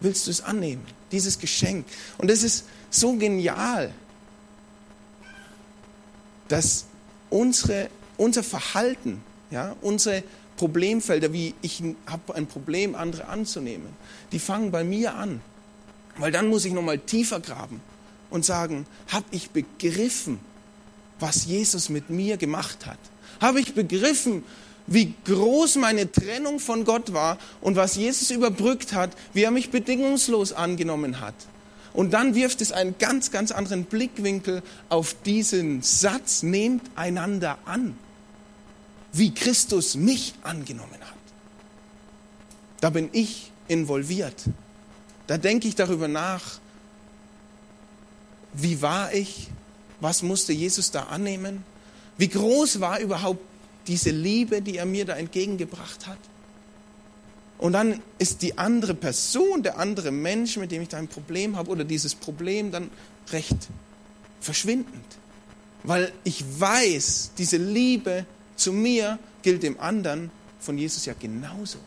Willst 0.00 0.26
du 0.26 0.30
es 0.30 0.42
annehmen? 0.42 0.84
Dieses 1.10 1.38
Geschenk. 1.38 1.86
Und 2.18 2.30
es 2.30 2.42
ist 2.42 2.66
so 2.90 3.14
genial, 3.16 3.94
dass 6.48 6.84
unsere, 7.30 7.88
unser 8.18 8.42
Verhalten, 8.42 9.22
ja, 9.50 9.74
unsere 9.80 10.22
Problemfelder, 10.58 11.32
wie 11.32 11.54
ich 11.62 11.82
habe 12.06 12.34
ein 12.34 12.46
Problem, 12.46 12.94
andere 12.94 13.28
anzunehmen, 13.28 13.88
die 14.32 14.38
fangen 14.38 14.70
bei 14.70 14.84
mir 14.84 15.14
an. 15.14 15.40
Weil 16.18 16.32
dann 16.32 16.48
muss 16.48 16.64
ich 16.64 16.72
nochmal 16.72 16.98
tiefer 16.98 17.40
graben 17.40 17.80
und 18.28 18.44
sagen, 18.44 18.84
habe 19.08 19.24
ich 19.30 19.50
begriffen, 19.50 20.40
was 21.20 21.46
Jesus 21.46 21.88
mit 21.88 22.10
mir 22.10 22.36
gemacht 22.36 22.86
hat? 22.86 22.98
Habe 23.40 23.60
ich 23.60 23.74
begriffen, 23.74 24.42
wie 24.88 25.14
groß 25.24 25.76
meine 25.76 26.10
Trennung 26.10 26.60
von 26.60 26.84
Gott 26.84 27.12
war 27.12 27.38
und 27.60 27.76
was 27.76 27.94
Jesus 27.94 28.30
überbrückt 28.30 28.92
hat, 28.94 29.10
wie 29.32 29.44
er 29.44 29.50
mich 29.50 29.70
bedingungslos 29.70 30.52
angenommen 30.52 31.20
hat? 31.20 31.34
Und 31.92 32.12
dann 32.14 32.34
wirft 32.34 32.60
es 32.62 32.72
einen 32.72 32.96
ganz, 32.98 33.30
ganz 33.30 33.52
anderen 33.52 33.84
Blickwinkel 33.84 34.62
auf 34.88 35.14
diesen 35.24 35.82
Satz, 35.82 36.42
nehmt 36.42 36.82
einander 36.96 37.58
an, 37.64 37.96
wie 39.12 39.34
Christus 39.34 39.94
mich 39.94 40.34
angenommen 40.42 41.00
hat. 41.00 41.14
Da 42.80 42.90
bin 42.90 43.08
ich 43.12 43.50
involviert. 43.66 44.44
Da 45.26 45.38
denke 45.38 45.68
ich 45.68 45.74
darüber 45.74 46.08
nach, 46.08 46.58
wie 48.52 48.80
war 48.80 49.12
ich, 49.12 49.48
was 50.00 50.22
musste 50.22 50.52
Jesus 50.52 50.90
da 50.90 51.04
annehmen, 51.04 51.64
wie 52.16 52.28
groß 52.28 52.80
war 52.80 53.00
überhaupt 53.00 53.40
diese 53.86 54.10
Liebe, 54.10 54.62
die 54.62 54.76
er 54.76 54.86
mir 54.86 55.04
da 55.04 55.14
entgegengebracht 55.14 56.06
hat. 56.06 56.18
Und 57.58 57.72
dann 57.72 58.00
ist 58.18 58.42
die 58.42 58.56
andere 58.56 58.94
Person, 58.94 59.62
der 59.62 59.78
andere 59.78 60.12
Mensch, 60.12 60.56
mit 60.56 60.70
dem 60.70 60.82
ich 60.82 60.88
da 60.88 60.98
ein 60.98 61.08
Problem 61.08 61.56
habe, 61.56 61.70
oder 61.70 61.84
dieses 61.84 62.14
Problem 62.14 62.70
dann 62.70 62.90
recht 63.32 63.68
verschwindend. 64.40 65.04
Weil 65.82 66.12
ich 66.22 66.44
weiß, 66.60 67.32
diese 67.36 67.56
Liebe 67.56 68.26
zu 68.58 68.72
mir 68.72 69.18
gilt 69.42 69.62
dem 69.62 69.80
anderen 69.80 70.30
von 70.60 70.76
Jesus 70.76 71.06
ja 71.06 71.14
genauso. 71.18 71.78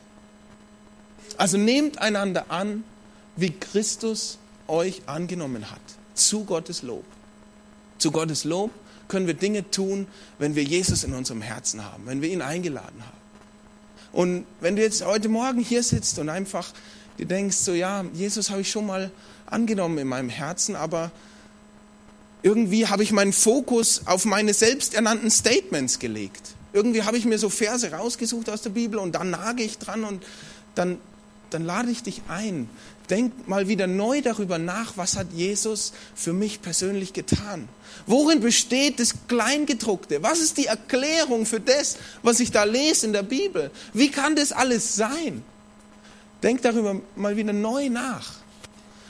Also 1.36 1.58
nehmt 1.58 1.98
einander 1.98 2.46
an, 2.50 2.82
wie 3.36 3.50
Christus 3.50 4.38
euch 4.66 5.02
angenommen 5.06 5.70
hat, 5.70 5.80
zu 6.14 6.44
Gottes 6.44 6.82
Lob. 6.82 7.04
Zu 7.98 8.10
Gottes 8.10 8.44
Lob 8.44 8.70
können 9.08 9.26
wir 9.26 9.34
Dinge 9.34 9.70
tun, 9.70 10.06
wenn 10.38 10.54
wir 10.56 10.64
Jesus 10.64 11.04
in 11.04 11.14
unserem 11.14 11.42
Herzen 11.42 11.84
haben, 11.84 12.06
wenn 12.06 12.22
wir 12.22 12.30
ihn 12.30 12.42
eingeladen 12.42 13.02
haben. 13.02 13.22
Und 14.12 14.46
wenn 14.60 14.76
du 14.76 14.82
jetzt 14.82 15.04
heute 15.04 15.28
Morgen 15.28 15.60
hier 15.60 15.82
sitzt 15.82 16.18
und 16.18 16.28
einfach 16.28 16.72
dir 17.18 17.26
denkst, 17.26 17.56
so 17.56 17.72
ja, 17.72 18.04
Jesus 18.14 18.50
habe 18.50 18.62
ich 18.62 18.70
schon 18.70 18.86
mal 18.86 19.10
angenommen 19.46 19.98
in 19.98 20.08
meinem 20.08 20.28
Herzen, 20.28 20.76
aber 20.76 21.10
irgendwie 22.42 22.86
habe 22.86 23.02
ich 23.02 23.12
meinen 23.12 23.32
Fokus 23.32 24.06
auf 24.06 24.24
meine 24.24 24.54
selbsternannten 24.54 25.30
Statements 25.30 25.98
gelegt. 25.98 26.54
Irgendwie 26.72 27.02
habe 27.02 27.16
ich 27.16 27.24
mir 27.24 27.38
so 27.38 27.48
Verse 27.48 27.90
rausgesucht 27.90 28.48
aus 28.48 28.62
der 28.62 28.70
Bibel 28.70 28.98
und 28.98 29.14
dann 29.14 29.30
nage 29.30 29.62
ich 29.62 29.78
dran 29.78 30.04
und 30.04 30.24
dann, 30.74 30.98
dann 31.50 31.64
lade 31.64 31.90
ich 31.90 32.02
dich 32.02 32.22
ein. 32.28 32.68
Denk 33.10 33.46
mal 33.46 33.68
wieder 33.68 33.86
neu 33.86 34.22
darüber 34.22 34.58
nach, 34.58 34.96
was 34.96 35.16
hat 35.16 35.32
Jesus 35.34 35.92
für 36.14 36.32
mich 36.32 36.62
persönlich 36.62 37.12
getan. 37.12 37.68
Worin 38.06 38.40
besteht 38.40 39.00
das 39.00 39.14
Kleingedruckte? 39.28 40.22
Was 40.22 40.38
ist 40.38 40.56
die 40.56 40.66
Erklärung 40.66 41.44
für 41.44 41.60
das, 41.60 41.98
was 42.22 42.40
ich 42.40 42.52
da 42.52 42.64
lese 42.64 43.06
in 43.06 43.12
der 43.12 43.22
Bibel? 43.22 43.70
Wie 43.92 44.10
kann 44.10 44.34
das 44.34 44.52
alles 44.52 44.96
sein? 44.96 45.42
Denk 46.42 46.62
darüber 46.62 47.00
mal 47.16 47.36
wieder 47.36 47.52
neu 47.52 47.90
nach. 47.90 48.32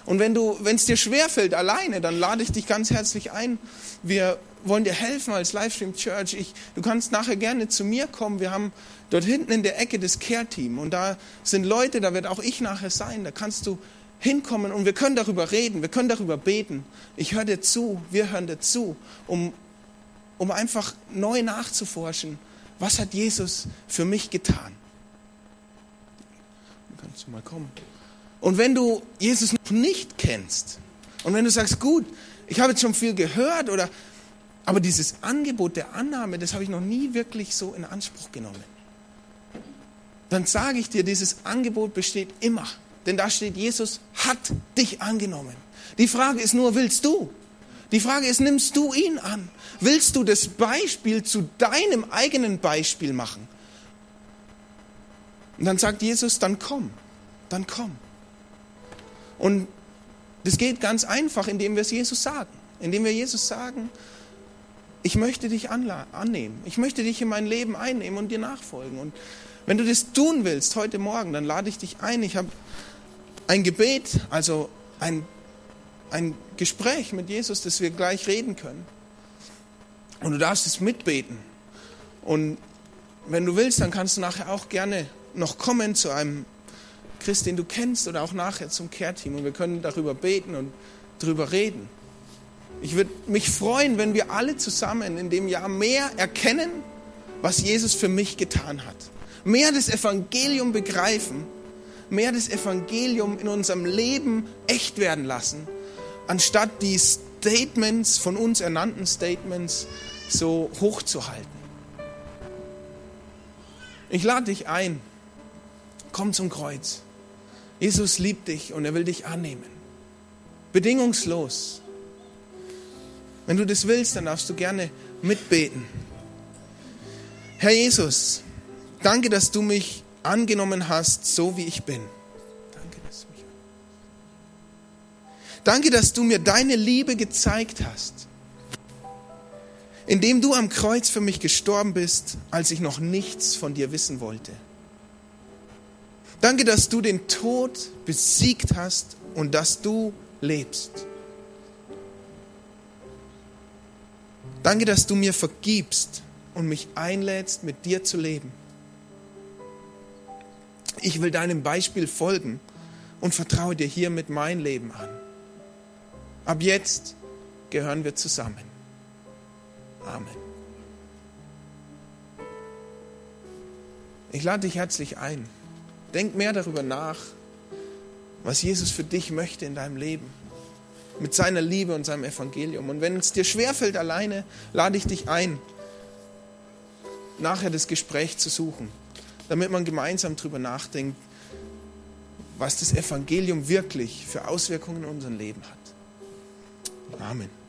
Und 0.04 0.18
wenn 0.18 0.34
du, 0.34 0.58
wenn 0.60 0.76
es 0.76 0.86
dir 0.86 0.96
schwerfällt 0.96 1.54
alleine, 1.54 2.00
dann 2.00 2.18
lade 2.18 2.42
ich 2.42 2.50
dich 2.50 2.66
ganz 2.66 2.90
herzlich 2.90 3.30
ein. 3.30 3.58
Wir 4.02 4.38
wollen 4.64 4.84
dir 4.84 4.92
helfen 4.92 5.34
als 5.34 5.52
Livestream 5.52 5.94
Church. 5.94 6.34
Ich, 6.34 6.54
du 6.74 6.82
kannst 6.82 7.12
nachher 7.12 7.36
gerne 7.36 7.68
zu 7.68 7.84
mir 7.84 8.06
kommen. 8.06 8.40
Wir 8.40 8.50
haben 8.50 8.72
dort 9.10 9.24
hinten 9.24 9.52
in 9.52 9.62
der 9.62 9.80
Ecke 9.80 9.98
das 9.98 10.18
Care-Team 10.18 10.78
und 10.78 10.90
da 10.90 11.16
sind 11.42 11.64
Leute, 11.64 12.00
da 12.00 12.14
wird 12.14 12.26
auch 12.26 12.38
ich 12.38 12.60
nachher 12.60 12.90
sein. 12.90 13.24
Da 13.24 13.30
kannst 13.30 13.66
du 13.66 13.78
hinkommen 14.22 14.70
und 14.70 14.84
wir 14.84 14.92
können 14.92 15.16
darüber 15.16 15.50
reden, 15.50 15.82
wir 15.82 15.88
können 15.88 16.08
darüber 16.08 16.36
beten. 16.36 16.84
Ich 17.16 17.34
höre 17.34 17.44
dir 17.44 17.60
zu, 17.60 18.00
wir 18.10 18.30
hören 18.30 18.46
dir 18.46 18.60
zu, 18.60 18.96
um, 19.26 19.52
um 20.38 20.50
einfach 20.52 20.94
neu 21.10 21.42
nachzuforschen, 21.42 22.38
was 22.78 23.00
hat 23.00 23.14
Jesus 23.14 23.66
für 23.88 24.04
mich 24.04 24.30
getan. 24.30 24.72
Dann 26.88 26.98
kannst 27.00 27.26
du 27.26 27.32
mal 27.32 27.42
kommen. 27.42 27.70
Und 28.40 28.58
wenn 28.58 28.74
du 28.74 29.02
Jesus 29.18 29.52
noch 29.52 29.70
nicht 29.70 30.18
kennst 30.18 30.78
und 31.24 31.34
wenn 31.34 31.44
du 31.44 31.50
sagst, 31.50 31.80
gut, 31.80 32.06
ich 32.46 32.60
habe 32.60 32.70
jetzt 32.70 32.82
schon 32.82 32.94
viel 32.94 33.14
gehört 33.14 33.70
oder 33.70 33.88
aber 34.64 34.80
dieses 34.80 35.16
Angebot 35.22 35.76
der 35.76 35.94
Annahme, 35.94 36.38
das 36.38 36.54
habe 36.54 36.62
ich 36.62 36.70
noch 36.70 36.80
nie 36.80 37.14
wirklich 37.14 37.54
so 37.54 37.74
in 37.74 37.84
Anspruch 37.84 38.30
genommen. 38.30 38.62
Dann 40.28 40.46
sage 40.46 40.78
ich 40.78 40.88
dir, 40.88 41.02
dieses 41.04 41.44
Angebot 41.44 41.94
besteht 41.94 42.30
immer. 42.40 42.66
Denn 43.04 43.16
da 43.16 43.28
steht, 43.28 43.56
Jesus 43.56 44.00
hat 44.14 44.38
dich 44.78 45.02
angenommen. 45.02 45.56
Die 45.98 46.08
Frage 46.08 46.40
ist 46.40 46.54
nur, 46.54 46.74
willst 46.74 47.04
du? 47.04 47.30
Die 47.90 48.00
Frage 48.00 48.26
ist, 48.26 48.40
nimmst 48.40 48.76
du 48.76 48.94
ihn 48.94 49.18
an? 49.18 49.50
Willst 49.80 50.16
du 50.16 50.24
das 50.24 50.48
Beispiel 50.48 51.22
zu 51.22 51.48
deinem 51.58 52.04
eigenen 52.10 52.58
Beispiel 52.58 53.12
machen? 53.12 53.46
Und 55.58 55.66
dann 55.66 55.76
sagt 55.76 56.00
Jesus, 56.00 56.38
dann 56.38 56.58
komm, 56.58 56.90
dann 57.48 57.66
komm. 57.66 57.92
Und 59.38 59.66
das 60.44 60.56
geht 60.56 60.80
ganz 60.80 61.04
einfach, 61.04 61.48
indem 61.48 61.74
wir 61.74 61.82
es 61.82 61.90
Jesus 61.90 62.22
sagen. 62.22 62.50
Indem 62.80 63.04
wir 63.04 63.12
Jesus 63.12 63.46
sagen, 63.46 63.90
ich 65.02 65.16
möchte 65.16 65.48
dich 65.48 65.70
annehmen. 65.70 66.60
Ich 66.64 66.78
möchte 66.78 67.02
dich 67.02 67.20
in 67.20 67.28
mein 67.28 67.46
Leben 67.46 67.76
einnehmen 67.76 68.18
und 68.18 68.28
dir 68.28 68.38
nachfolgen. 68.38 68.98
Und 68.98 69.12
wenn 69.66 69.78
du 69.78 69.84
das 69.84 70.12
tun 70.12 70.44
willst 70.44 70.76
heute 70.76 70.98
Morgen, 70.98 71.32
dann 71.32 71.44
lade 71.44 71.68
ich 71.68 71.78
dich 71.78 71.96
ein. 72.00 72.22
Ich 72.22 72.36
habe 72.36 72.48
ein 73.48 73.62
Gebet, 73.62 74.20
also 74.30 74.68
ein, 75.00 75.24
ein 76.10 76.34
Gespräch 76.56 77.12
mit 77.12 77.28
Jesus, 77.28 77.62
das 77.62 77.80
wir 77.80 77.90
gleich 77.90 78.26
reden 78.26 78.56
können. 78.56 78.86
Und 80.20 80.32
du 80.32 80.38
darfst 80.38 80.66
es 80.66 80.80
mitbeten. 80.80 81.38
Und 82.22 82.58
wenn 83.26 83.44
du 83.44 83.56
willst, 83.56 83.80
dann 83.80 83.90
kannst 83.90 84.16
du 84.16 84.20
nachher 84.20 84.50
auch 84.50 84.68
gerne 84.68 85.06
noch 85.34 85.58
kommen 85.58 85.94
zu 85.94 86.10
einem 86.10 86.44
Christ, 87.20 87.46
den 87.46 87.56
du 87.56 87.64
kennst, 87.64 88.06
oder 88.08 88.22
auch 88.22 88.32
nachher 88.32 88.68
zum 88.68 88.90
Care-Team. 88.90 89.36
Und 89.36 89.44
wir 89.44 89.52
können 89.52 89.82
darüber 89.82 90.14
beten 90.14 90.54
und 90.54 90.72
darüber 91.18 91.50
reden. 91.50 91.88
Ich 92.82 92.96
würde 92.96 93.10
mich 93.26 93.48
freuen, 93.48 93.96
wenn 93.96 94.12
wir 94.12 94.30
alle 94.30 94.56
zusammen 94.56 95.16
in 95.16 95.30
dem 95.30 95.48
Jahr 95.48 95.68
mehr 95.68 96.10
erkennen, 96.16 96.70
was 97.40 97.62
Jesus 97.62 97.94
für 97.94 98.08
mich 98.08 98.36
getan 98.36 98.84
hat. 98.84 98.96
Mehr 99.44 99.72
das 99.72 99.88
Evangelium 99.88 100.72
begreifen 100.72 101.46
mehr 102.12 102.30
das 102.30 102.50
Evangelium 102.50 103.38
in 103.38 103.48
unserem 103.48 103.86
Leben 103.86 104.46
echt 104.66 104.98
werden 104.98 105.24
lassen, 105.24 105.66
anstatt 106.26 106.82
die 106.82 106.98
Statements, 106.98 108.18
von 108.18 108.36
uns 108.36 108.60
ernannten 108.60 109.06
Statements, 109.06 109.86
so 110.28 110.70
hochzuhalten. 110.80 111.62
Ich 114.10 114.22
lade 114.22 114.44
dich 114.44 114.68
ein, 114.68 115.00
komm 116.12 116.34
zum 116.34 116.50
Kreuz. 116.50 117.00
Jesus 117.80 118.18
liebt 118.18 118.46
dich 118.46 118.74
und 118.74 118.84
er 118.84 118.92
will 118.92 119.04
dich 119.04 119.24
annehmen. 119.24 119.64
Bedingungslos. 120.74 121.80
Wenn 123.52 123.58
du 123.58 123.66
das 123.66 123.86
willst, 123.86 124.16
dann 124.16 124.24
darfst 124.24 124.48
du 124.48 124.54
gerne 124.54 124.88
mitbeten. 125.20 125.84
Herr 127.58 127.70
Jesus, 127.70 128.40
danke, 129.02 129.28
dass 129.28 129.50
du 129.50 129.60
mich 129.60 130.04
angenommen 130.22 130.88
hast, 130.88 131.26
so 131.26 131.54
wie 131.58 131.66
ich 131.66 131.82
bin. 131.82 132.00
Danke, 135.64 135.90
dass 135.90 136.14
du 136.14 136.22
mir 136.22 136.38
deine 136.38 136.76
Liebe 136.76 137.14
gezeigt 137.14 137.84
hast, 137.84 138.26
indem 140.06 140.40
du 140.40 140.54
am 140.54 140.70
Kreuz 140.70 141.10
für 141.10 141.20
mich 141.20 141.38
gestorben 141.38 141.92
bist, 141.92 142.38
als 142.50 142.70
ich 142.70 142.80
noch 142.80 143.00
nichts 143.00 143.54
von 143.54 143.74
dir 143.74 143.92
wissen 143.92 144.20
wollte. 144.20 144.52
Danke, 146.40 146.64
dass 146.64 146.88
du 146.88 147.02
den 147.02 147.28
Tod 147.28 147.90
besiegt 148.06 148.76
hast 148.76 149.18
und 149.34 149.52
dass 149.52 149.82
du 149.82 150.14
lebst. 150.40 151.06
Danke, 154.62 154.84
dass 154.84 155.06
du 155.06 155.14
mir 155.14 155.32
vergibst 155.32 156.22
und 156.54 156.68
mich 156.68 156.88
einlädst, 156.94 157.64
mit 157.64 157.84
dir 157.84 158.04
zu 158.04 158.16
leben. 158.16 158.52
Ich 161.00 161.20
will 161.20 161.30
deinem 161.30 161.62
Beispiel 161.62 162.06
folgen 162.06 162.60
und 163.20 163.34
vertraue 163.34 163.74
dir 163.74 163.86
hiermit 163.86 164.28
mein 164.30 164.60
Leben 164.60 164.92
an. 164.92 165.08
Ab 166.44 166.62
jetzt 166.62 167.16
gehören 167.70 168.04
wir 168.04 168.14
zusammen. 168.14 168.64
Amen. 170.04 170.26
Ich 174.32 174.42
lade 174.44 174.66
dich 174.66 174.76
herzlich 174.76 175.18
ein. 175.18 175.46
Denk 176.14 176.34
mehr 176.34 176.52
darüber 176.52 176.82
nach, 176.82 177.18
was 178.44 178.62
Jesus 178.62 178.90
für 178.90 179.04
dich 179.04 179.30
möchte 179.30 179.64
in 179.64 179.74
deinem 179.74 179.96
Leben. 179.96 180.26
Mit 181.20 181.34
seiner 181.34 181.60
Liebe 181.60 181.94
und 181.94 182.04
seinem 182.04 182.24
Evangelium. 182.24 182.88
Und 182.88 183.00
wenn 183.00 183.16
es 183.16 183.32
dir 183.32 183.44
schwerfällt 183.44 183.96
alleine, 183.96 184.44
lade 184.72 184.96
ich 184.96 185.06
dich 185.06 185.28
ein, 185.28 185.58
nachher 187.38 187.70
das 187.70 187.86
Gespräch 187.86 188.38
zu 188.38 188.48
suchen, 188.48 188.88
damit 189.48 189.70
man 189.70 189.84
gemeinsam 189.84 190.36
darüber 190.36 190.58
nachdenkt, 190.58 191.16
was 192.58 192.78
das 192.78 192.92
Evangelium 192.92 193.68
wirklich 193.68 194.26
für 194.26 194.48
Auswirkungen 194.48 195.04
in 195.04 195.08
unserem 195.08 195.38
Leben 195.38 195.62
hat. 195.62 197.20
Amen. 197.20 197.61